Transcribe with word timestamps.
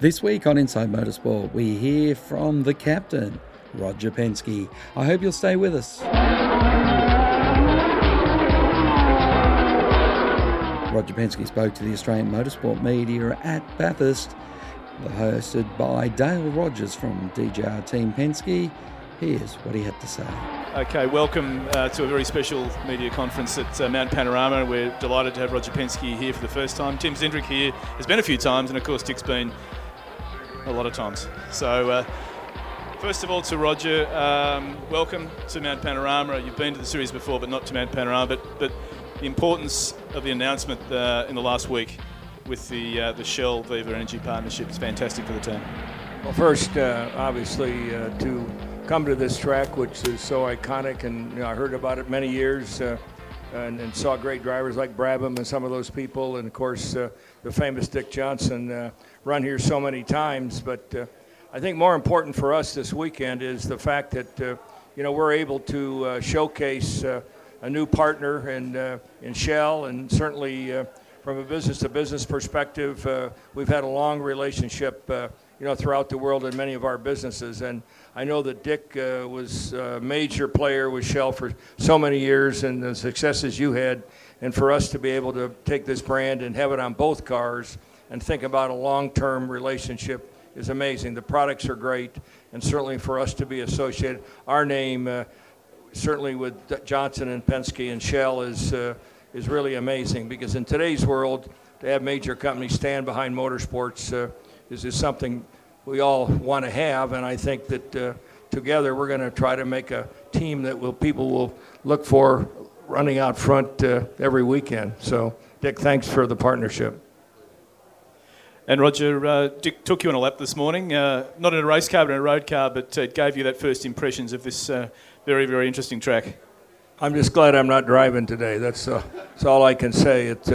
This 0.00 0.22
week 0.22 0.46
on 0.46 0.56
Inside 0.58 0.92
Motorsport, 0.92 1.52
we 1.52 1.74
hear 1.76 2.14
from 2.14 2.62
the 2.62 2.72
captain, 2.72 3.40
Roger 3.74 4.12
Penske. 4.12 4.70
I 4.94 5.04
hope 5.04 5.20
you'll 5.20 5.32
stay 5.32 5.56
with 5.56 5.74
us. 5.74 6.00
Roger 10.92 11.14
Penske 11.14 11.44
spoke 11.48 11.74
to 11.74 11.82
the 11.82 11.92
Australian 11.92 12.30
motorsport 12.30 12.80
media 12.80 13.36
at 13.42 13.60
Bathurst, 13.76 14.36
hosted 15.02 15.66
by 15.76 16.06
Dale 16.06 16.48
Rogers 16.50 16.94
from 16.94 17.28
DJR 17.34 17.84
Team 17.84 18.12
Penske. 18.12 18.70
Here's 19.18 19.54
what 19.54 19.74
he 19.74 19.82
had 19.82 20.00
to 20.00 20.06
say. 20.06 20.28
Okay, 20.76 21.06
welcome 21.06 21.66
uh, 21.72 21.88
to 21.88 22.04
a 22.04 22.06
very 22.06 22.24
special 22.24 22.70
media 22.86 23.10
conference 23.10 23.58
at 23.58 23.80
uh, 23.80 23.88
Mount 23.88 24.12
Panorama. 24.12 24.64
We're 24.64 24.96
delighted 25.00 25.34
to 25.34 25.40
have 25.40 25.52
Roger 25.52 25.72
Penske 25.72 26.16
here 26.16 26.32
for 26.32 26.40
the 26.40 26.46
first 26.46 26.76
time. 26.76 26.98
Tim 26.98 27.14
Cindric 27.14 27.46
here 27.46 27.72
has 27.72 28.06
been 28.06 28.20
a 28.20 28.22
few 28.22 28.36
times, 28.36 28.70
and 28.70 28.76
of 28.76 28.84
course, 28.84 29.02
Dick's 29.02 29.24
been 29.24 29.50
a 30.68 30.72
lot 30.72 30.86
of 30.86 30.92
times. 30.92 31.26
So, 31.50 31.90
uh, 31.90 32.02
first 33.00 33.24
of 33.24 33.30
all, 33.30 33.40
to 33.42 33.56
Roger, 33.56 34.06
um, 34.14 34.76
welcome 34.90 35.30
to 35.48 35.60
Mount 35.60 35.80
Panorama. 35.80 36.38
You've 36.38 36.56
been 36.56 36.74
to 36.74 36.78
the 36.78 36.86
series 36.86 37.10
before, 37.10 37.40
but 37.40 37.48
not 37.48 37.66
to 37.66 37.74
Mount 37.74 37.90
Panorama. 37.90 38.26
But, 38.26 38.58
but 38.58 38.72
the 39.18 39.26
importance 39.26 39.94
of 40.14 40.24
the 40.24 40.30
announcement 40.30 40.80
uh, 40.92 41.24
in 41.28 41.34
the 41.34 41.42
last 41.42 41.70
week 41.70 41.98
with 42.46 42.68
the 42.68 43.00
uh, 43.00 43.12
the 43.12 43.24
Shell 43.24 43.62
Viva 43.62 43.94
Energy 43.94 44.18
partnership 44.18 44.68
is 44.70 44.76
fantastic 44.78 45.24
for 45.24 45.32
the 45.32 45.40
team. 45.40 45.60
Well, 46.22 46.34
first, 46.34 46.76
uh, 46.76 47.10
obviously, 47.16 47.72
to 47.90 48.46
come 48.86 49.04
to 49.06 49.14
this 49.14 49.38
track, 49.38 49.76
which 49.76 50.06
is 50.06 50.20
so 50.20 50.42
iconic, 50.42 51.04
and 51.04 51.32
you 51.32 51.40
know, 51.40 51.46
I 51.46 51.54
heard 51.54 51.74
about 51.74 51.98
it 51.98 52.10
many 52.10 52.28
years, 52.28 52.80
uh, 52.80 52.96
and, 53.54 53.80
and, 53.80 53.94
saw 53.94 54.16
great 54.16 54.42
drivers 54.42 54.76
like 54.76 54.96
Brabham 54.96 55.36
and 55.36 55.46
some 55.46 55.64
of 55.64 55.70
those 55.70 55.88
people, 55.88 56.36
and 56.36 56.46
of 56.46 56.52
course 56.52 56.94
uh, 56.94 57.08
the 57.42 57.52
famous 57.52 57.88
Dick 57.88 58.10
Johnson 58.10 58.70
uh, 58.70 58.90
run 59.24 59.42
here 59.42 59.58
so 59.58 59.80
many 59.80 60.02
times. 60.02 60.60
But 60.60 60.94
uh, 60.94 61.06
I 61.52 61.60
think 61.60 61.76
more 61.78 61.94
important 61.94 62.36
for 62.36 62.52
us 62.52 62.74
this 62.74 62.92
weekend 62.92 63.42
is 63.42 63.64
the 63.64 63.78
fact 63.78 64.10
that 64.12 64.40
uh, 64.40 64.56
you 64.96 65.02
know 65.02 65.12
we're 65.12 65.32
able 65.32 65.60
to 65.60 66.04
uh, 66.04 66.20
showcase 66.20 67.04
a 67.04 67.70
new 67.70 67.86
partner 67.86 68.50
in 68.50 69.00
in 69.22 69.34
Shell, 69.34 69.86
and 69.86 70.10
certainly 70.10 70.84
from 71.22 71.38
a 71.38 71.44
business 71.44 71.78
to 71.80 71.88
business 71.88 72.24
perspective, 72.24 73.06
we've 73.54 73.68
had 73.68 73.84
a 73.84 73.88
long 73.88 74.20
relationship 74.20 75.10
you 75.58 75.66
know, 75.66 75.74
throughout 75.74 76.08
the 76.08 76.18
world 76.18 76.44
in 76.44 76.56
many 76.56 76.74
of 76.74 76.84
our 76.84 76.98
businesses. 76.98 77.62
And 77.62 77.82
I 78.14 78.24
know 78.24 78.42
that 78.42 78.62
Dick 78.62 78.96
uh, 78.96 79.28
was 79.28 79.72
a 79.72 80.00
major 80.00 80.48
player 80.48 80.88
with 80.90 81.04
Shell 81.04 81.32
for 81.32 81.52
so 81.78 81.98
many 81.98 82.18
years 82.18 82.64
and 82.64 82.82
the 82.82 82.94
successes 82.94 83.58
you 83.58 83.72
had. 83.72 84.02
And 84.40 84.54
for 84.54 84.70
us 84.70 84.88
to 84.90 84.98
be 84.98 85.10
able 85.10 85.32
to 85.32 85.52
take 85.64 85.84
this 85.84 86.00
brand 86.00 86.42
and 86.42 86.54
have 86.54 86.70
it 86.72 86.78
on 86.78 86.94
both 86.94 87.24
cars 87.24 87.76
and 88.10 88.22
think 88.22 88.44
about 88.44 88.70
a 88.70 88.74
long-term 88.74 89.50
relationship 89.50 90.32
is 90.54 90.68
amazing. 90.68 91.14
The 91.14 91.22
products 91.22 91.68
are 91.68 91.76
great, 91.76 92.16
and 92.52 92.62
certainly 92.62 92.98
for 92.98 93.18
us 93.18 93.34
to 93.34 93.46
be 93.46 93.60
associated, 93.60 94.22
our 94.46 94.64
name, 94.64 95.06
uh, 95.06 95.24
certainly 95.92 96.34
with 96.34 96.84
Johnson 96.84 97.28
and 97.28 97.44
Penske 97.44 97.92
and 97.92 98.02
Shell, 98.02 98.42
is 98.42 98.72
uh, 98.72 98.94
is 99.34 99.48
really 99.48 99.74
amazing 99.74 100.28
because 100.28 100.54
in 100.54 100.64
today's 100.64 101.04
world, 101.04 101.52
to 101.80 101.86
have 101.86 102.02
major 102.02 102.34
companies 102.34 102.74
stand 102.74 103.06
behind 103.06 103.34
motorsports 103.34 104.12
uh, 104.12 104.30
is, 104.70 104.84
is 104.84 104.94
something 104.94 105.44
we 105.84 106.00
all 106.00 106.26
want 106.26 106.64
to 106.64 106.70
have, 106.70 107.12
and 107.12 107.24
I 107.24 107.36
think 107.36 107.66
that 107.68 107.96
uh, 107.96 108.14
together 108.50 108.94
we're 108.94 109.08
going 109.08 109.20
to 109.20 109.30
try 109.30 109.56
to 109.56 109.64
make 109.64 109.90
a 109.90 110.08
team 110.32 110.62
that 110.62 110.78
will 110.78 110.92
people 110.92 111.30
will 111.30 111.54
look 111.84 112.04
for 112.04 112.48
running 112.86 113.18
out 113.18 113.38
front 113.38 113.82
uh, 113.82 114.04
every 114.18 114.42
weekend. 114.42 114.92
So, 114.98 115.34
Dick, 115.60 115.78
thanks 115.78 116.08
for 116.08 116.26
the 116.26 116.36
partnership. 116.36 117.02
And 118.66 118.80
Roger, 118.82 119.24
uh, 119.24 119.48
Dick 119.48 119.84
took 119.84 120.04
you 120.04 120.10
on 120.10 120.14
a 120.14 120.18
lap 120.18 120.36
this 120.36 120.54
morning, 120.54 120.92
uh, 120.92 121.26
not 121.38 121.54
in 121.54 121.60
a 121.60 121.66
race 121.66 121.88
car, 121.88 122.04
but 122.04 122.12
in 122.12 122.18
a 122.18 122.22
road 122.22 122.46
car, 122.46 122.68
but 122.68 122.96
it 122.98 123.14
gave 123.14 123.36
you 123.36 123.44
that 123.44 123.58
first 123.58 123.86
impressions 123.86 124.34
of 124.34 124.42
this 124.42 124.68
uh, 124.68 124.88
very, 125.24 125.46
very 125.46 125.66
interesting 125.66 126.00
track. 126.00 126.36
I'm 127.00 127.14
just 127.14 127.32
glad 127.32 127.54
I'm 127.54 127.68
not 127.68 127.86
driving 127.86 128.26
today. 128.26 128.58
That's, 128.58 128.88
uh, 128.88 129.02
that's 129.14 129.46
all 129.46 129.62
I 129.62 129.72
can 129.72 129.92
say. 129.92 130.26
It, 130.26 130.48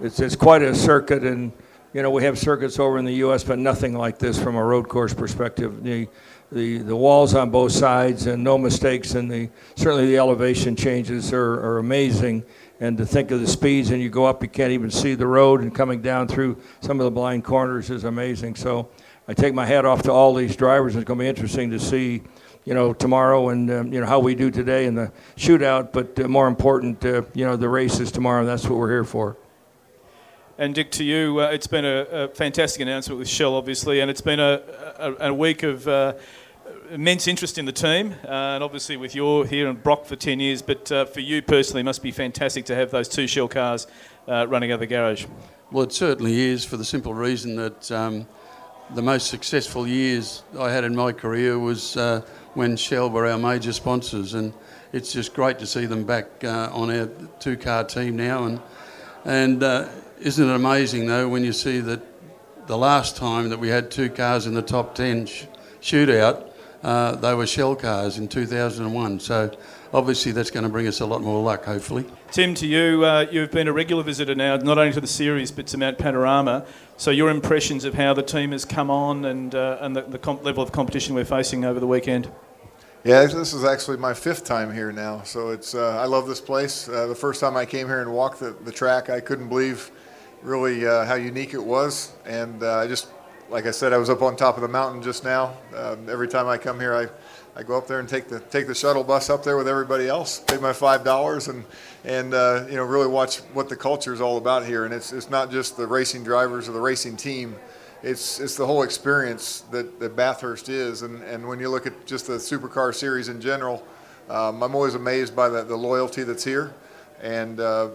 it's, 0.00 0.20
it's 0.20 0.36
quite 0.36 0.62
a 0.62 0.74
circuit, 0.74 1.24
and 1.24 1.52
you 1.92 2.00
know, 2.00 2.10
we 2.10 2.24
have 2.24 2.38
circuits 2.38 2.78
over 2.78 2.98
in 2.98 3.04
the 3.04 3.14
U.S., 3.14 3.44
but 3.44 3.58
nothing 3.58 3.94
like 3.94 4.18
this 4.18 4.42
from 4.42 4.56
a 4.56 4.64
road 4.64 4.88
course 4.88 5.12
perspective. 5.12 5.82
The, 5.82 6.08
the, 6.50 6.78
the 6.78 6.96
walls 6.96 7.34
on 7.34 7.50
both 7.50 7.72
sides 7.72 8.26
and 8.26 8.42
no 8.42 8.56
mistakes, 8.56 9.14
and 9.14 9.30
the, 9.30 9.50
certainly 9.74 10.06
the 10.06 10.16
elevation 10.16 10.74
changes 10.74 11.32
are, 11.32 11.54
are 11.60 11.78
amazing. 11.78 12.44
And 12.80 12.96
to 12.98 13.06
think 13.06 13.30
of 13.30 13.40
the 13.40 13.46
speeds, 13.46 13.90
and 13.90 14.02
you 14.02 14.08
go 14.08 14.24
up, 14.24 14.42
you 14.42 14.48
can't 14.48 14.72
even 14.72 14.90
see 14.90 15.14
the 15.14 15.26
road, 15.26 15.60
and 15.60 15.74
coming 15.74 16.00
down 16.00 16.28
through 16.28 16.58
some 16.80 16.98
of 16.98 17.04
the 17.04 17.10
blind 17.10 17.44
corners 17.44 17.90
is 17.90 18.04
amazing. 18.04 18.54
So 18.54 18.88
I 19.28 19.34
take 19.34 19.54
my 19.54 19.66
hat 19.66 19.84
off 19.84 20.02
to 20.02 20.12
all 20.12 20.34
these 20.34 20.56
drivers. 20.56 20.96
It's 20.96 21.04
going 21.04 21.18
to 21.18 21.22
be 21.22 21.28
interesting 21.28 21.70
to 21.70 21.78
see, 21.78 22.22
you 22.64 22.74
know, 22.74 22.92
tomorrow 22.92 23.50
and 23.50 23.70
um, 23.70 23.92
you 23.92 24.00
know 24.00 24.06
how 24.06 24.18
we 24.18 24.34
do 24.34 24.50
today 24.50 24.86
in 24.86 24.94
the 24.94 25.12
shootout. 25.36 25.92
But 25.92 26.18
uh, 26.18 26.26
more 26.26 26.48
important, 26.48 27.04
uh, 27.04 27.22
you 27.34 27.44
know, 27.44 27.56
the 27.56 27.68
races 27.68 28.10
tomorrow. 28.10 28.44
That's 28.44 28.64
what 28.64 28.78
we're 28.78 28.90
here 28.90 29.04
for. 29.04 29.36
And 30.62 30.76
Dick, 30.76 30.92
to 30.92 31.02
you, 31.02 31.40
uh, 31.40 31.48
it's 31.48 31.66
been 31.66 31.84
a, 31.84 32.06
a, 32.12 32.28
fantastic 32.28 32.80
announcement 32.82 33.18
with 33.18 33.28
Shell, 33.28 33.56
obviously, 33.56 33.98
and 33.98 34.08
it's 34.08 34.20
been 34.20 34.38
a, 34.38 34.62
a, 34.96 35.30
a 35.30 35.34
week 35.34 35.64
of 35.64 35.88
uh, 35.88 36.12
immense 36.88 37.26
interest 37.26 37.58
in 37.58 37.64
the 37.64 37.72
team, 37.72 38.14
uh, 38.24 38.28
and 38.30 38.62
obviously 38.62 38.96
with 38.96 39.12
your 39.12 39.44
here 39.44 39.66
in 39.66 39.74
Brock 39.74 40.06
for 40.06 40.14
10 40.14 40.38
years. 40.38 40.62
But 40.62 40.92
uh, 40.92 41.04
for 41.06 41.18
you 41.18 41.42
personally, 41.42 41.80
it 41.80 41.84
must 41.84 42.00
be 42.00 42.12
fantastic 42.12 42.64
to 42.66 42.76
have 42.76 42.92
those 42.92 43.08
two 43.08 43.26
Shell 43.26 43.48
cars 43.48 43.88
uh, 44.28 44.46
running 44.48 44.70
out 44.70 44.74
of 44.74 44.80
the 44.82 44.86
garage. 44.86 45.26
Well, 45.72 45.82
it 45.82 45.92
certainly 45.92 46.38
is, 46.38 46.64
for 46.64 46.76
the 46.76 46.84
simple 46.84 47.12
reason 47.12 47.56
that 47.56 47.90
um, 47.90 48.28
the 48.94 49.02
most 49.02 49.26
successful 49.26 49.84
years 49.84 50.44
I 50.56 50.70
had 50.70 50.84
in 50.84 50.94
my 50.94 51.10
career 51.10 51.58
was 51.58 51.96
uh, 51.96 52.20
when 52.54 52.76
Shell 52.76 53.10
were 53.10 53.26
our 53.26 53.36
major 53.36 53.72
sponsors, 53.72 54.34
and 54.34 54.54
it's 54.92 55.12
just 55.12 55.34
great 55.34 55.58
to 55.58 55.66
see 55.66 55.86
them 55.86 56.04
back 56.04 56.44
on 56.44 56.88
our 56.88 57.08
two-car 57.40 57.82
team 57.82 58.14
now, 58.14 58.44
and 58.44 58.60
and 59.24 59.64
isn't 60.22 60.48
it 60.48 60.54
amazing, 60.54 61.06
though, 61.06 61.28
when 61.28 61.44
you 61.44 61.52
see 61.52 61.80
that 61.80 62.00
the 62.66 62.78
last 62.78 63.16
time 63.16 63.48
that 63.50 63.58
we 63.58 63.68
had 63.68 63.90
two 63.90 64.08
cars 64.08 64.46
in 64.46 64.54
the 64.54 64.62
top 64.62 64.94
10 64.94 65.26
sh- 65.26 65.46
shootout, 65.80 66.48
uh, 66.84 67.16
they 67.16 67.34
were 67.34 67.46
Shell 67.46 67.76
cars 67.76 68.18
in 68.18 68.28
2001. 68.28 69.20
So 69.20 69.50
obviously 69.92 70.30
that's 70.32 70.50
going 70.50 70.62
to 70.62 70.68
bring 70.68 70.86
us 70.86 71.00
a 71.00 71.06
lot 71.06 71.22
more 71.22 71.42
luck, 71.42 71.64
hopefully. 71.64 72.04
Tim, 72.30 72.54
to 72.54 72.66
you, 72.66 73.04
uh, 73.04 73.26
you've 73.30 73.50
been 73.50 73.66
a 73.66 73.72
regular 73.72 74.04
visitor 74.04 74.34
now, 74.34 74.56
not 74.56 74.78
only 74.78 74.92
to 74.92 75.00
the 75.00 75.06
series 75.06 75.50
but 75.50 75.66
to 75.68 75.78
Mount 75.78 75.98
Panorama. 75.98 76.66
So 76.96 77.10
your 77.10 77.30
impressions 77.30 77.84
of 77.84 77.94
how 77.94 78.14
the 78.14 78.22
team 78.22 78.52
has 78.52 78.64
come 78.64 78.90
on 78.90 79.24
and, 79.24 79.54
uh, 79.54 79.78
and 79.80 79.96
the, 79.96 80.02
the 80.02 80.18
comp- 80.18 80.44
level 80.44 80.62
of 80.62 80.70
competition 80.70 81.14
we're 81.14 81.24
facing 81.24 81.64
over 81.64 81.80
the 81.80 81.86
weekend? 81.86 82.30
Yeah, 83.04 83.26
this 83.26 83.52
is 83.52 83.64
actually 83.64 83.96
my 83.96 84.14
fifth 84.14 84.44
time 84.44 84.72
here 84.72 84.92
now. 84.92 85.22
So 85.22 85.50
it's 85.50 85.74
uh, 85.74 85.98
I 86.00 86.06
love 86.06 86.28
this 86.28 86.40
place. 86.40 86.88
Uh, 86.88 87.08
the 87.08 87.14
first 87.16 87.40
time 87.40 87.56
I 87.56 87.66
came 87.66 87.88
here 87.88 88.00
and 88.00 88.12
walked 88.12 88.38
the, 88.38 88.52
the 88.64 88.70
track, 88.70 89.10
I 89.10 89.18
couldn't 89.18 89.48
believe– 89.48 89.90
really 90.42 90.86
uh, 90.86 91.04
how 91.04 91.14
unique 91.14 91.54
it 91.54 91.62
was. 91.62 92.12
And 92.26 92.62
uh, 92.62 92.78
I 92.78 92.86
just, 92.86 93.08
like 93.48 93.66
I 93.66 93.70
said, 93.70 93.92
I 93.92 93.98
was 93.98 94.10
up 94.10 94.22
on 94.22 94.36
top 94.36 94.56
of 94.56 94.62
the 94.62 94.68
mountain 94.68 95.02
just 95.02 95.24
now. 95.24 95.54
Um, 95.74 96.08
every 96.08 96.28
time 96.28 96.46
I 96.48 96.58
come 96.58 96.80
here, 96.80 96.94
I, 96.94 97.08
I 97.58 97.62
go 97.62 97.76
up 97.76 97.86
there 97.86 98.00
and 98.00 98.08
take 98.08 98.28
the 98.28 98.40
take 98.40 98.66
the 98.66 98.74
shuttle 98.74 99.04
bus 99.04 99.28
up 99.28 99.44
there 99.44 99.56
with 99.56 99.68
everybody 99.68 100.08
else, 100.08 100.40
pay 100.40 100.56
my 100.56 100.72
five 100.72 101.04
dollars, 101.04 101.48
and 101.48 101.64
and 102.04 102.32
uh, 102.32 102.64
you 102.68 102.76
know 102.76 102.84
really 102.84 103.06
watch 103.06 103.38
what 103.52 103.68
the 103.68 103.76
culture 103.76 104.12
is 104.12 104.20
all 104.20 104.38
about 104.38 104.64
here. 104.64 104.86
And 104.86 104.94
it's 104.94 105.12
it's 105.12 105.28
not 105.28 105.50
just 105.50 105.76
the 105.76 105.86
racing 105.86 106.24
drivers 106.24 106.68
or 106.68 106.72
the 106.72 106.80
racing 106.80 107.16
team. 107.16 107.56
It's, 108.02 108.40
it's 108.40 108.56
the 108.56 108.66
whole 108.66 108.82
experience 108.82 109.60
that, 109.70 110.00
that 110.00 110.16
Bathurst 110.16 110.68
is. 110.68 111.02
And, 111.02 111.22
and 111.22 111.46
when 111.46 111.60
you 111.60 111.68
look 111.68 111.86
at 111.86 112.04
just 112.04 112.26
the 112.26 112.32
supercar 112.32 112.92
series 112.92 113.28
in 113.28 113.40
general, 113.40 113.86
um, 114.28 114.60
I'm 114.60 114.74
always 114.74 114.96
amazed 114.96 115.36
by 115.36 115.48
the, 115.48 115.62
the 115.62 115.76
loyalty 115.76 116.24
that's 116.24 116.42
here. 116.42 116.74
And 117.20 117.60
uh, 117.60 117.90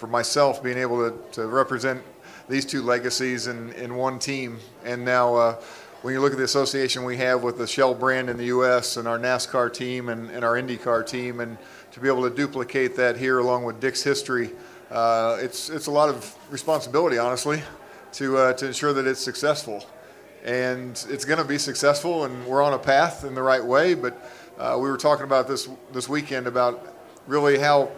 for 0.00 0.06
myself 0.06 0.62
being 0.62 0.78
able 0.78 1.10
to, 1.10 1.16
to 1.32 1.46
represent 1.46 2.02
these 2.48 2.64
two 2.64 2.80
legacies 2.80 3.48
in, 3.48 3.70
in 3.74 3.94
one 3.94 4.18
team. 4.18 4.58
And 4.82 5.04
now, 5.04 5.34
uh, 5.36 5.60
when 6.00 6.14
you 6.14 6.20
look 6.20 6.32
at 6.32 6.38
the 6.38 6.44
association 6.44 7.04
we 7.04 7.18
have 7.18 7.42
with 7.42 7.58
the 7.58 7.66
Shell 7.66 7.94
brand 7.96 8.30
in 8.30 8.38
the 8.38 8.46
U.S. 8.46 8.96
and 8.96 9.06
our 9.06 9.18
NASCAR 9.18 9.70
team 9.70 10.08
and, 10.08 10.30
and 10.30 10.42
our 10.42 10.54
IndyCar 10.54 11.06
team, 11.06 11.40
and 11.40 11.58
to 11.92 12.00
be 12.00 12.08
able 12.08 12.22
to 12.22 12.34
duplicate 12.34 12.96
that 12.96 13.18
here 13.18 13.40
along 13.40 13.64
with 13.64 13.78
Dick's 13.78 14.02
history, 14.02 14.52
uh, 14.90 15.36
it's 15.38 15.68
it's 15.68 15.86
a 15.86 15.90
lot 15.90 16.08
of 16.08 16.34
responsibility, 16.50 17.18
honestly, 17.18 17.62
to 18.12 18.38
uh, 18.38 18.52
to 18.54 18.66
ensure 18.68 18.94
that 18.94 19.06
it's 19.06 19.20
successful. 19.20 19.84
And 20.42 20.92
it's 21.10 21.26
going 21.26 21.38
to 21.38 21.44
be 21.44 21.58
successful, 21.58 22.24
and 22.24 22.46
we're 22.46 22.62
on 22.62 22.72
a 22.72 22.78
path 22.78 23.24
in 23.24 23.34
the 23.34 23.42
right 23.42 23.62
way. 23.62 23.92
But 23.92 24.18
uh, 24.58 24.78
we 24.80 24.88
were 24.88 24.96
talking 24.96 25.24
about 25.24 25.46
this 25.46 25.68
this 25.92 26.08
weekend 26.08 26.46
about 26.46 26.96
really 27.26 27.58
how 27.58 27.90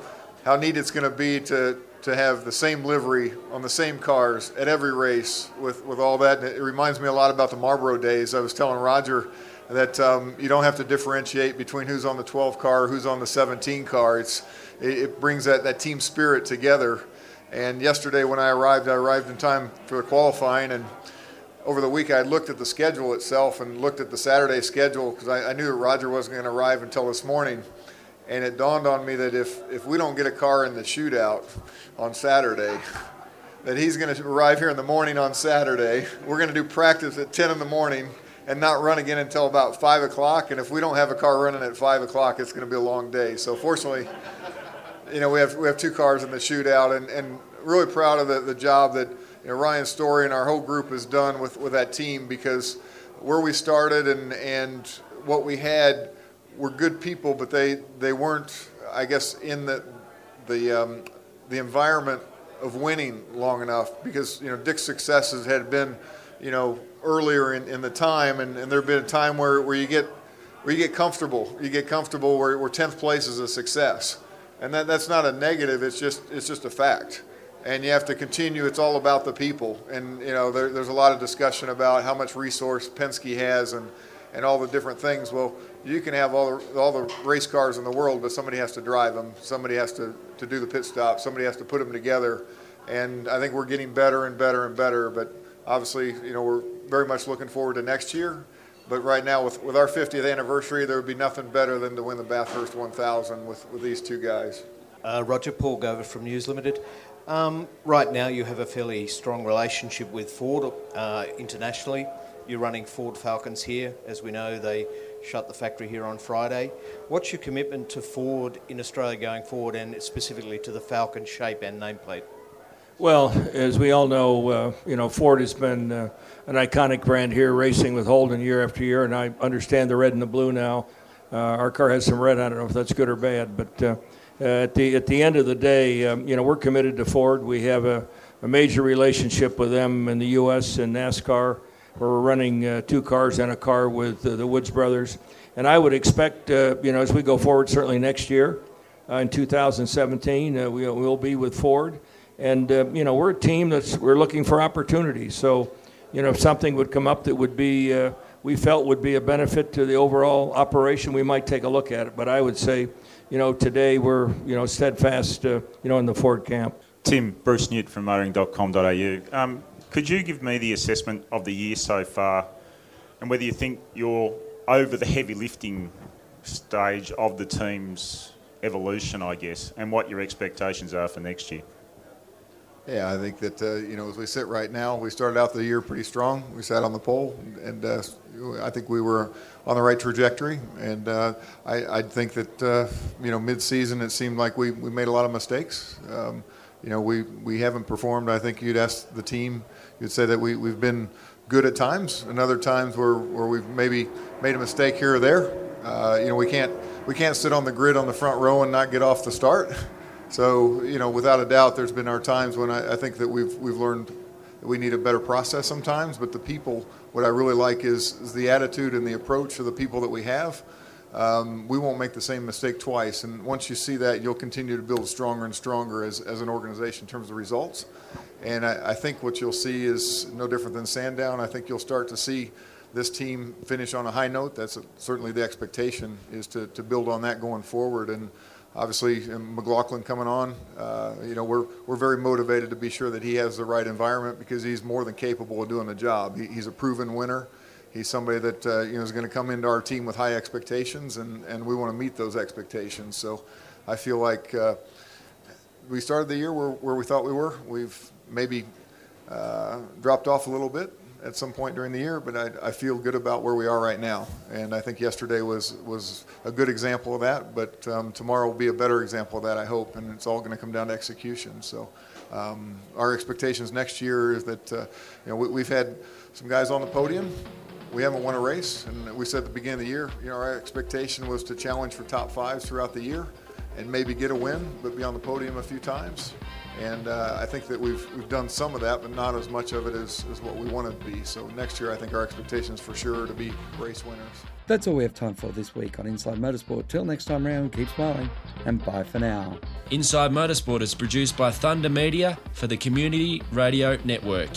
how 0.44 0.56
neat 0.56 0.76
it's 0.76 0.91
going 0.91 1.09
to 1.09 1.17
be 1.17 1.38
to 1.38 1.81
to 2.02 2.16
have 2.16 2.44
the 2.44 2.52
same 2.52 2.84
livery 2.84 3.32
on 3.52 3.62
the 3.62 3.69
same 3.69 3.99
cars 3.99 4.52
at 4.58 4.66
every 4.66 4.93
race 4.93 5.50
with, 5.60 5.84
with 5.87 6.00
all 6.00 6.19
that. 6.19 6.38
And 6.38 6.49
it 6.49 6.60
reminds 6.60 7.00
me 7.00 7.06
a 7.06 7.12
lot 7.12 7.31
about 7.31 7.50
the 7.50 7.56
Marlboro 7.56 7.96
days. 7.96 8.34
I 8.34 8.40
was 8.40 8.52
telling 8.52 8.78
Roger 8.81 9.28
that 9.70 9.99
um, 10.00 10.34
you 10.38 10.49
don't 10.49 10.64
have 10.64 10.76
to 10.76 10.84
differentiate 10.84 11.56
between 11.56 11.87
who's 11.87 12.04
on 12.04 12.16
the 12.16 12.25
12 12.25 12.58
car, 12.58 12.88
who's 12.88 13.06
on 13.06 13.20
the 13.20 13.26
17 13.26 13.84
car. 13.84 14.19
It's, 14.19 14.43
it, 14.81 15.20
brings 15.20 15.44
that, 15.44 15.62
that 15.62 15.78
team 15.78 16.00
spirit 16.00 16.44
together. 16.44 17.04
And 17.52 17.81
yesterday 17.81 18.25
when 18.25 18.40
I 18.40 18.49
arrived, 18.49 18.88
I 18.88 18.94
arrived 18.94 19.31
in 19.31 19.37
time 19.37 19.70
for 19.87 19.99
the 19.99 20.02
qualifying 20.02 20.72
and 20.72 20.84
over 21.64 21.81
the 21.81 21.88
week 21.88 22.10
I 22.10 22.22
looked 22.22 22.50
at 22.50 22.58
the 22.58 22.66
schedule 22.66 23.14
itself 23.14 23.60
and 23.60 23.81
looked 23.81 24.00
at 24.00 24.10
the 24.10 24.16
Saturday 24.16 24.60
schedule 24.60 25.12
because 25.12 25.28
I, 25.28 25.50
I, 25.50 25.52
knew 25.52 25.70
Roger 25.70 26.10
wasn't 26.10 26.34
going 26.34 26.44
to 26.44 26.50
arrive 26.50 26.82
until 26.82 27.06
this 27.06 27.22
morning. 27.22 27.62
And 28.29 28.45
it 28.45 28.57
dawned 28.57 28.87
on 28.87 29.05
me 29.05 29.17
that 29.17 29.35
if, 29.35 29.61
if 29.71 29.87
we 29.87 29.99
don't 29.99 30.17
get 30.17 30.27
a 30.27 30.31
car 30.31 30.65
in 30.65 30.75
the 30.75 30.83
shootout 30.83 31.45
on 31.99 32.15
Saturday, 32.15 32.79
that 33.65 33.77
he's 33.77 33.97
going 33.97 34.15
to 34.15 34.27
arrive 34.27 34.59
here 34.59 34.71
in 34.71 34.77
the 34.77 34.83
morning 34.83 35.19
on 35.19 35.35
Saturday. 35.35 36.07
We're 36.27 36.39
going 36.39 36.49
to 36.49 36.55
do 36.55 36.65
practice 36.65 37.19
at 37.19 37.33
10 37.33 37.51
in 37.51 37.59
the 37.59 37.65
morning 37.65 38.09
and 38.47 38.61
not 38.61 38.83
run 38.83 38.99
again 38.99 39.19
until 39.19 39.47
about 39.47 39.81
5 39.81 40.03
o'clock. 40.03 40.51
And 40.51 40.61
if 40.61 40.71
we 40.71 40.81
don't 40.81 40.97
have 40.97 41.11
a 41.11 41.15
car 41.15 41.43
running 41.43 41.63
at 41.63 41.77
5 41.77 42.03
o'clock, 42.03 42.41
it's 42.41 42.53
going 42.53 42.67
to 42.67 42.71
be 42.71 42.77
a 42.77 42.81
long 42.81 43.11
day. 43.11 43.37
So, 43.37 43.55
fortunately, 43.55 44.09
you 45.13 45.21
know, 45.21 45.31
we 45.31 45.39
have, 45.41 45.55
we 45.57 45.67
have 45.69 45.77
two 45.77 45.93
cars 45.93 46.25
in 46.25 46.31
the 46.31 46.39
shootout 46.39 46.97
and, 46.97 47.09
and 47.09 47.39
really 47.63 47.91
proud 47.91 48.19
of 48.19 48.29
the, 48.29 48.41
the 48.41 48.55
job 48.55 48.95
that 48.95 49.09
you 49.11 49.49
know, 49.49 49.55
Ryan 49.55 49.87
Story 49.87 50.25
and 50.25 50.35
our 50.35 50.47
whole 50.47 50.61
group 50.61 50.91
has 50.91 51.07
done 51.07 51.41
with, 51.41 51.57
with 51.57 51.73
that 51.73 51.93
team 51.93 52.27
because 52.27 52.79
where 53.21 53.41
we 53.41 53.53
started 53.53 54.09
and, 54.09 54.33
and 54.33 54.87
what 55.25 55.45
we 55.45 55.57
had 55.57 56.11
were 56.56 56.70
good 56.70 57.00
people, 57.00 57.34
but 57.34 57.50
they, 57.50 57.76
they 57.99 58.12
weren't, 58.12 58.70
I 58.90 59.04
guess, 59.04 59.34
in 59.40 59.66
the, 59.66 59.84
the, 60.46 60.82
um, 60.82 61.04
the 61.49 61.58
environment 61.58 62.22
of 62.60 62.76
winning 62.76 63.22
long 63.34 63.62
enough 63.62 64.02
because, 64.04 64.40
you 64.40 64.49
know, 64.49 64.56
Dick's 64.56 64.82
successes 64.82 65.44
had 65.46 65.70
been, 65.70 65.96
you 66.40 66.50
know, 66.50 66.78
earlier 67.02 67.54
in, 67.54 67.69
in 67.69 67.81
the 67.81 67.90
time 67.90 68.40
and, 68.40 68.56
and 68.56 68.70
there 68.70 68.81
had 68.81 68.87
been 68.87 69.04
a 69.04 69.08
time 69.08 69.37
where, 69.37 69.60
where 69.62 69.76
you 69.76 69.87
get 69.87 70.06
where 70.62 70.72
you 70.72 70.81
get 70.81 70.94
comfortable. 70.94 71.58
You 71.60 71.69
get 71.69 71.88
comfortable 71.88 72.38
where, 72.38 72.56
where 72.56 72.70
10th 72.70 72.96
place 72.96 73.26
is 73.26 73.40
a 73.40 73.49
success. 73.49 74.20
And 74.60 74.72
that, 74.75 74.87
that's 74.87 75.08
not 75.08 75.26
a 75.26 75.32
negative, 75.32 75.82
it's 75.82 75.99
just, 75.99 76.22
it's 76.31 76.46
just 76.46 76.64
a 76.64 76.70
fact 76.70 77.22
and 77.64 77.84
you 77.84 77.90
have 77.90 78.04
to 78.06 78.14
continue. 78.14 78.66
It's 78.66 78.78
all 78.78 78.96
about 78.96 79.25
the 79.25 79.32
people, 79.32 79.81
and 79.90 80.20
you 80.20 80.32
know 80.32 80.50
there, 80.50 80.69
there's 80.69 80.88
a 80.88 80.93
lot 80.93 81.12
of 81.12 81.20
discussion 81.20 81.69
about 81.69 82.02
how 82.02 82.14
much 82.14 82.34
resource 82.34 82.88
Penske 82.88 83.37
has 83.37 83.72
and 83.72 83.88
and 84.34 84.44
all 84.44 84.58
the 84.58 84.66
different 84.66 84.99
things. 84.99 85.32
Well, 85.32 85.54
you 85.84 86.00
can 86.00 86.14
have 86.14 86.34
all 86.34 86.58
the, 86.58 86.79
all 86.79 86.93
the 86.93 87.14
race 87.25 87.46
cars 87.46 87.79
in 87.79 87.84
the 87.84 87.90
world, 87.90 88.23
but 88.23 88.32
somebody 88.32 88.56
has 88.58 88.73
to 88.73 88.81
drive 88.81 89.14
them. 89.14 89.32
Somebody 89.40 89.75
has 89.76 89.93
to, 89.94 90.14
to 90.38 90.46
do 90.46 90.61
the 90.61 90.67
pit 90.67 90.84
stop. 90.84 91.20
Somebody 91.20 91.44
has 91.44 91.56
to 91.56 91.64
put 91.64 91.79
them 91.79 91.93
together. 91.93 92.44
And 92.88 93.29
I 93.29 93.38
think 93.38 93.52
we're 93.52 93.67
getting 93.67 93.93
better 93.93 94.26
and 94.26 94.38
better 94.38 94.67
and 94.67 94.76
better. 94.76 95.11
But 95.11 95.34
obviously, 95.67 96.12
you 96.12 96.32
know, 96.32 96.43
we're 96.43 96.62
very 96.88 97.06
much 97.06 97.26
looking 97.26 97.49
forward 97.49 97.75
to 97.75 97.82
next 97.82 98.14
year. 98.14 98.44
But 98.88 99.05
right 99.05 99.25
now, 99.25 99.44
with, 99.44 99.62
with 99.62 99.76
our 99.76 99.87
50th 99.87 100.31
anniversary, 100.31 100.84
there 100.84 100.96
would 100.96 101.06
be 101.06 101.14
nothing 101.14 101.49
better 101.49 101.79
than 101.79 101.96
to 101.96 102.02
win 102.02 102.17
the 102.17 102.25
Bathurst 102.25 102.75
1000 102.75 103.46
with, 103.46 103.69
with 103.70 103.82
these 103.82 104.00
two 104.00 104.20
guys. 104.20 104.64
Uh, 105.05 105.25
Roger 105.26 105.52
Paul 105.52 105.81
Gover 105.81 106.05
from 106.05 106.25
News 106.25 106.49
Limited. 106.49 106.81
Um, 107.26 107.69
right 107.85 108.12
now, 108.12 108.26
you 108.26 108.44
have 108.44 108.58
a 108.58 108.67
fairly 108.67 109.06
strong 109.06 109.44
relationship 109.44 110.11
with 110.11 110.31
Ford 110.31 110.73
uh, 110.94 111.26
internationally. 111.38 112.06
You're 112.49 112.58
running 112.58 112.85
Ford 112.85 113.17
Falcons 113.17 113.62
here. 113.62 113.94
As 114.06 114.23
we 114.23 114.32
know, 114.32 114.58
they 114.58 114.87
shut 115.25 115.49
the 115.49 115.55
factory 115.55 115.89
here 115.89 116.05
on 116.05 116.19
Friday. 116.19 116.73
What's 117.09 117.33
your 117.33 117.41
commitment 117.41 117.89
to 117.91 118.03
Ford 118.03 118.61
in 118.69 118.81
Australia 118.81 119.19
going 119.19 119.43
forward 119.43 119.77
and 119.77 120.03
specifically 120.03 120.59
to 120.61 120.73
the 120.73 120.81
Falcon 120.81 121.25
shape 121.25 121.63
and 121.63 121.81
nameplate? 121.81 122.23
Well, 122.99 123.31
as 123.53 123.79
we 123.79 123.91
all 123.91 124.07
know, 124.07 124.49
uh, 124.49 124.73
you 124.87 124.97
know 124.97 125.09
Ford 125.09 125.41
has 125.41 125.55
been 125.55 125.91
uh, 125.91 126.11
an 126.47 126.57
iconic 126.57 127.05
brand 127.05 127.33
here, 127.33 127.53
racing 127.53 127.95
with 127.95 128.07
Holden 128.07 128.41
year 128.41 128.63
after 128.63 128.85
year, 128.85 129.05
and 129.05 129.15
I 129.15 129.33
understand 129.41 129.91
the 129.91 129.97
red 129.97 130.13
and 130.13 130.23
the 130.23 130.27
blue 130.27 130.53
now. 130.53 130.87
Uh, 131.33 131.37
our 131.37 131.71
car 131.71 131.89
has 131.91 132.05
some 132.05 132.21
red. 132.21 132.39
I 132.39 132.49
don't 132.49 132.59
know 132.59 132.67
if 132.67 132.73
that's 132.73 132.93
good 132.93 133.09
or 133.09 133.17
bad, 133.17 133.57
but 133.57 133.83
uh, 133.83 133.97
uh, 134.41 134.45
at 134.45 134.75
the 134.75 134.97
at 134.97 135.07
the 135.07 135.23
end 135.23 135.37
of 135.37 135.47
the 135.47 135.55
day, 135.55 136.07
um, 136.07 136.29
you 136.29 136.37
know, 136.37 136.43
we're 136.43 136.57
committed 136.57 136.97
to 136.99 137.05
Ford. 137.05 137.43
We 137.43 137.63
have 137.63 137.85
a, 137.85 138.07
a, 138.43 138.49
major 138.49 138.83
relationship 138.83 139.59
with 139.59 139.71
them 139.71 140.09
in 140.09 140.19
the 140.19 140.27
U.S. 140.29 140.79
and 140.79 140.95
NASCAR, 140.95 141.61
where 141.97 142.11
we're 142.11 142.21
running 142.21 142.67
uh, 142.67 142.81
two 142.83 143.03
cars 143.03 143.39
and 143.39 143.53
a 143.53 143.56
car 143.56 143.89
with 143.89 144.25
uh, 144.27 144.37
the 144.37 144.47
Woods 144.47 144.71
brothers. 144.71 145.19
And 145.56 145.67
I 145.67 145.79
would 145.79 145.93
expect, 145.93 146.50
uh, 146.50 146.77
you 146.83 146.93
know, 146.93 147.00
as 147.00 147.12
we 147.12 147.23
go 147.23 147.39
forward, 147.39 147.69
certainly 147.69 147.99
next 147.99 148.31
year, 148.31 148.61
uh, 149.09 149.17
in 149.17 149.29
2017, 149.29 150.59
uh, 150.59 150.71
we 150.71 150.89
will 150.89 151.17
be 151.17 151.37
with 151.37 151.59
Ford. 151.59 152.00
And 152.39 152.71
you 152.71 153.05
know, 153.05 153.15
we're 153.15 153.31
a 153.31 153.39
team 153.39 153.69
that's 153.69 153.97
we're 153.99 154.19
looking 154.19 154.43
for 154.43 154.61
opportunities. 154.61 155.35
So, 155.35 155.71
you 156.12 156.23
know, 156.23 156.31
if 156.31 156.41
something 156.41 156.75
would 156.75 156.91
come 156.91 157.06
up 157.06 157.25
that 157.25 157.35
would 157.35 157.56
be 157.56 158.11
we 158.43 158.56
felt 158.56 158.87
would 158.87 159.03
be 159.03 159.15
a 159.15 159.21
benefit 159.21 159.73
to 159.75 159.87
the 159.87 159.95
overall 159.95 160.53
operation, 160.55 161.12
we 161.12 161.23
might 161.23 161.47
take 161.47 161.62
a 161.62 161.69
look 161.69 161.93
at 161.93 162.09
it. 162.09 162.17
But 162.17 162.29
I 162.29 162.41
would 162.41 162.56
say 162.56 162.88
you 163.33 163.38
know, 163.38 163.55
today 163.55 163.97
we're, 163.97 164.29
you 164.45 164.55
know, 164.55 164.67
steadfast, 164.67 165.47
uh, 165.47 165.62
you 165.83 165.88
know, 165.88 165.99
in 165.99 166.05
the 166.05 166.15
Ford 166.15 166.45
camp. 166.45 166.75
Tim, 167.03 167.35
Bruce 167.45 167.71
Newt 167.71 167.88
from 167.88 168.05
motoring.com.au. 168.05 169.21
Um, 169.33 169.65
could 169.93 170.09
you 170.09 170.23
give 170.23 170.43
me 170.43 170.59
the 170.59 170.73
assessment 170.73 171.25
of 171.31 171.44
the 171.44 171.53
year 171.53 171.77
so 171.77 172.05
far 172.05 172.47
and 173.21 173.31
whether 173.31 173.44
you 173.44 173.53
think 173.53 173.79
you're 173.94 174.35
over 174.67 174.97
the 174.97 175.06
heavy 175.06 175.35
lifting 175.35 175.93
stage 176.43 177.12
of 177.12 177.37
the 177.37 177.47
team's 177.47 178.33
evolution, 178.62 179.23
I 179.23 179.35
guess, 179.35 179.73
and 179.77 179.93
what 179.93 180.09
your 180.09 180.21
expectations 180.21 180.94
are 180.94 181.09
for 181.09 181.21
next 181.21 181.50
year? 181.50 181.62
Yeah, 182.87 183.12
I 183.12 183.19
think 183.19 183.39
that 183.39 183.62
uh, 183.62 183.77
you 183.77 183.97
know 183.97 184.09
as 184.09 184.17
we 184.17 184.27
sit 184.27 184.49
right 184.49 184.71
now, 184.71 184.97
we 184.97 185.09
started 185.11 185.39
out 185.39 185.53
the 185.53 185.62
year 185.62 185.81
pretty 185.81 186.03
strong. 186.03 186.43
We 186.56 186.62
sat 186.62 186.83
on 186.83 186.93
the 186.93 186.99
pole, 186.99 187.38
and 187.62 187.85
uh, 187.85 188.03
I 188.61 188.71
think 188.71 188.88
we 188.88 189.00
were 189.00 189.31
on 189.67 189.77
the 189.77 189.83
right 189.83 190.00
trajectory. 190.00 190.59
And 190.81 191.06
uh, 191.06 191.35
I, 191.65 191.99
I, 191.99 192.03
think 192.03 192.33
that 192.33 192.62
uh, 192.62 192.88
you 193.23 193.31
know 193.31 193.38
mid-season 193.38 194.00
it 194.00 194.11
seemed 194.11 194.37
like 194.37 194.59
we, 194.59 194.73
we 194.73 194.91
made 194.91 195.06
a 195.06 195.12
lot 195.12 195.25
of 195.25 195.31
mistakes. 195.31 196.00
Um, 196.11 196.43
you 196.82 196.90
know 196.90 197.00
we, 197.00 197.23
we 197.23 197.61
haven't 197.61 197.87
performed. 197.87 198.29
I 198.29 198.38
think 198.38 198.62
you'd 198.62 198.76
ask 198.76 199.12
the 199.14 199.23
team, 199.23 199.64
you'd 200.00 200.12
say 200.12 200.26
that 200.26 200.38
we 200.38 200.56
we've 200.56 200.81
been 200.81 201.08
good 201.49 201.64
at 201.64 201.76
times, 201.76 202.23
and 202.23 202.38
other 202.38 202.56
times 202.56 202.96
where, 202.96 203.14
where 203.14 203.46
we've 203.46 203.67
maybe 203.69 204.08
made 204.40 204.55
a 204.55 204.58
mistake 204.58 204.96
here 204.96 205.17
or 205.17 205.19
there. 205.19 205.52
Uh, 205.82 206.19
you 206.20 206.29
know 206.29 206.37
we 206.37 206.49
can't 206.49 206.73
we 207.06 207.14
can't 207.14 207.37
sit 207.37 207.52
on 207.52 207.64
the 207.64 207.73
grid 207.73 207.96
on 207.96 208.06
the 208.06 208.12
front 208.12 208.40
row 208.40 208.62
and 208.62 208.70
not 208.70 208.90
get 208.90 209.02
off 209.02 209.25
the 209.25 209.32
start. 209.32 209.73
So, 210.32 210.82
you 210.82 210.99
know, 210.99 211.11
without 211.11 211.40
a 211.40 211.44
doubt, 211.44 211.76
there's 211.76 211.93
been 211.93 212.08
our 212.08 212.19
times 212.19 212.56
when 212.56 212.70
I, 212.70 212.94
I, 212.94 212.96
think 212.96 213.19
that 213.19 213.28
we've, 213.28 213.55
we've 213.56 213.76
learned 213.76 214.06
that 214.06 214.67
we 214.67 214.78
need 214.78 214.94
a 214.94 214.99
better 214.99 215.20
process 215.20 215.67
sometimes, 215.67 216.17
but 216.17 216.32
the 216.32 216.38
people, 216.38 216.87
what 217.12 217.26
I 217.26 217.28
really 217.28 217.52
like 217.52 217.85
is, 217.85 218.19
is 218.19 218.32
the 218.32 218.49
attitude 218.49 218.94
and 218.94 219.06
the 219.06 219.12
approach 219.12 219.58
of 219.58 219.67
the 219.67 219.73
people 219.73 220.00
that 220.00 220.08
we 220.08 220.23
have. 220.23 220.62
Um, 221.12 221.69
we 221.69 221.79
won't 221.79 221.99
make 221.99 222.14
the 222.14 222.20
same 222.20 222.47
mistake 222.47 222.79
twice. 222.79 223.25
And 223.25 223.44
once 223.44 223.69
you 223.69 223.76
see 223.76 223.97
that, 223.97 224.23
you'll 224.23 224.35
continue 224.35 224.76
to 224.76 224.82
build 224.82 225.06
stronger 225.06 225.44
and 225.44 225.55
stronger 225.55 226.05
as, 226.05 226.20
as 226.20 226.41
an 226.41 226.49
organization 226.49 227.05
in 227.05 227.09
terms 227.09 227.31
of 227.31 227.37
results. 227.37 227.87
And 228.43 228.64
I, 228.64 228.90
I 228.90 228.95
think 228.95 229.23
what 229.23 229.40
you'll 229.40 229.52
see 229.52 229.85
is 229.85 230.26
no 230.33 230.49
different 230.49 230.75
than 230.75 230.87
Sandown. 230.87 231.38
I 231.38 231.47
think 231.47 231.69
you'll 231.69 231.78
start 231.78 232.09
to 232.09 232.16
see 232.16 232.50
this 232.95 233.11
team 233.11 233.54
finish 233.66 233.95
on 233.95 234.07
a 234.07 234.11
high 234.11 234.28
note. 234.28 234.54
That's 234.54 234.76
a, 234.76 234.83
certainly 234.97 235.33
the 235.33 235.42
expectation 235.42 236.19
is 236.33 236.47
to, 236.49 236.66
to 236.69 236.83
build 236.83 237.09
on 237.09 237.23
that 237.23 237.40
going 237.40 237.62
forward. 237.62 238.09
And 238.09 238.31
obviously 238.75 239.21
McLaughlin 239.38 240.02
coming 240.02 240.26
on, 240.26 240.54
uh, 240.78 241.14
you 241.25 241.35
know, 241.35 241.45
we're, 241.45 241.66
we're 241.87 241.97
very 241.97 242.16
motivated 242.16 242.71
to 242.71 242.76
be 242.76 242.88
sure 242.88 243.11
that 243.11 243.23
he 243.23 243.35
has 243.35 243.57
the 243.57 243.64
right 243.64 243.87
environment 243.87 244.38
because 244.38 244.62
he's 244.62 244.83
more 244.83 245.04
than 245.04 245.14
capable 245.14 245.62
of 245.62 245.69
doing 245.69 245.87
the 245.87 245.95
job. 245.95 246.38
He, 246.38 246.47
he's 246.47 246.66
a 246.66 246.73
proven 246.73 247.14
winner. 247.14 247.49
He's 247.92 248.08
somebody 248.08 248.38
that 248.38 248.66
uh, 248.66 248.80
you 248.82 248.94
know 248.94 249.02
is 249.02 249.12
going 249.12 249.26
to 249.26 249.32
come 249.32 249.50
into 249.50 249.68
our 249.68 249.82
team 249.82 250.04
with 250.04 250.16
high 250.16 250.34
expectations, 250.34 251.18
and, 251.18 251.44
and 251.44 251.64
we 251.64 251.75
want 251.75 251.92
to 251.92 251.96
meet 251.96 252.16
those 252.16 252.37
expectations. 252.37 253.16
So 253.16 253.44
I 253.87 253.96
feel 253.96 254.18
like 254.18 254.54
uh, 254.54 254.76
we 255.88 256.00
started 256.00 256.28
the 256.28 256.37
year 256.37 256.52
where, 256.52 256.70
where 256.70 256.94
we 256.94 257.04
thought 257.04 257.25
we 257.25 257.32
were. 257.32 257.58
We've 257.66 258.11
maybe 258.30 258.64
uh, 259.28 259.80
dropped 260.00 260.26
off 260.28 260.46
a 260.46 260.50
little 260.50 260.68
bit, 260.68 260.92
at 261.25 261.37
some 261.37 261.52
point 261.52 261.75
during 261.75 261.92
the 261.92 261.99
year, 261.99 262.20
but 262.20 262.37
I, 262.37 262.68
I, 262.68 262.70
feel 262.72 262.99
good 262.99 263.14
about 263.14 263.42
where 263.42 263.54
we 263.54 263.66
are 263.66 263.80
right 263.80 264.00
now. 264.00 264.26
And 264.50 264.75
I 264.75 264.80
think 264.80 265.00
yesterday 265.00 265.40
was, 265.40 265.75
was 265.84 266.25
a 266.44 266.50
good 266.50 266.68
example 266.68 267.14
of 267.14 267.20
that, 267.20 267.54
but 267.54 267.87
um, 267.87 268.12
tomorrow 268.12 268.49
will 268.49 268.54
be 268.54 268.66
a 268.68 268.72
better 268.72 269.02
example 269.02 269.38
of 269.38 269.44
that, 269.44 269.56
I 269.56 269.64
hope, 269.64 269.94
and 269.96 270.12
it's 270.12 270.26
all 270.26 270.40
going 270.40 270.50
to 270.50 270.56
come 270.56 270.72
down 270.72 270.88
to 270.88 270.92
execution. 270.92 271.62
So 271.62 271.88
um, 272.32 272.75
our 272.96 273.14
expectations 273.14 273.72
next 273.72 274.00
year 274.00 274.32
is 274.32 274.42
that, 274.44 274.72
uh, 274.72 274.87
you 275.25 275.30
know, 275.30 275.37
we, 275.37 275.61
have 275.61 275.68
had 275.68 275.96
some 276.32 276.49
guys 276.49 276.70
on 276.70 276.80
the 276.80 276.88
podium. 276.88 277.32
We 277.92 278.02
haven't 278.02 278.22
won 278.22 278.34
a 278.34 278.40
race, 278.40 278.87
and 278.87 279.14
we 279.14 279.26
said 279.26 279.38
at 279.38 279.44
the 279.44 279.50
beginning 279.50 279.75
of 279.75 279.80
the 279.80 279.87
year, 279.87 280.11
you 280.22 280.30
know, 280.30 280.37
our 280.37 280.56
expectation 280.56 281.28
was 281.28 281.44
to 281.44 281.54
challenge 281.54 281.92
for 281.92 282.04
top 282.04 282.30
fives 282.30 282.64
throughout 282.64 282.94
the 282.94 283.02
year 283.02 283.26
and 283.76 283.90
maybe 283.90 284.14
get 284.14 284.30
a 284.30 284.34
win, 284.34 284.66
but 284.82 284.96
be 284.96 285.02
on 285.02 285.12
the 285.12 285.20
podium 285.20 285.58
a 285.58 285.62
few 285.62 285.78
times. 285.78 286.32
And 286.80 287.06
uh, 287.06 287.37
I 287.38 287.44
think 287.44 287.66
that 287.66 287.78
we've, 287.78 288.06
we've 288.16 288.30
done 288.30 288.49
some 288.49 288.75
of 288.75 288.80
that, 288.80 289.02
but 289.02 289.14
not 289.14 289.34
as 289.34 289.50
much 289.50 289.72
of 289.72 289.87
it 289.87 289.94
as, 289.94 290.25
as 290.32 290.40
what 290.40 290.56
we 290.56 290.70
want 290.70 290.88
to 290.88 291.06
be. 291.06 291.22
So 291.22 291.46
next 291.49 291.80
year, 291.80 291.92
I 291.92 291.96
think 291.96 292.14
our 292.14 292.22
expectations 292.22 292.80
for 292.80 292.94
sure 292.94 293.26
to 293.26 293.34
be 293.34 293.52
race 293.78 294.06
winners. 294.06 294.26
That's 294.66 294.87
all 294.87 294.94
we 294.94 295.02
have 295.02 295.12
time 295.12 295.34
for 295.34 295.49
this 295.49 295.75
week 295.75 295.99
on 295.99 296.06
Inside 296.06 296.38
Motorsport. 296.38 296.88
Till 296.88 297.04
next 297.04 297.26
time 297.26 297.46
round, 297.46 297.75
keep 297.75 297.88
smiling 297.90 298.30
and 298.64 298.82
bye 298.84 299.02
for 299.04 299.18
now. 299.18 299.58
Inside 299.90 300.30
Motorsport 300.30 300.80
is 300.80 300.94
produced 300.94 301.37
by 301.37 301.50
Thunder 301.50 301.90
Media 301.90 302.38
for 302.52 302.68
the 302.68 302.78
Community 302.78 303.42
Radio 303.52 303.99
Network. 304.04 304.50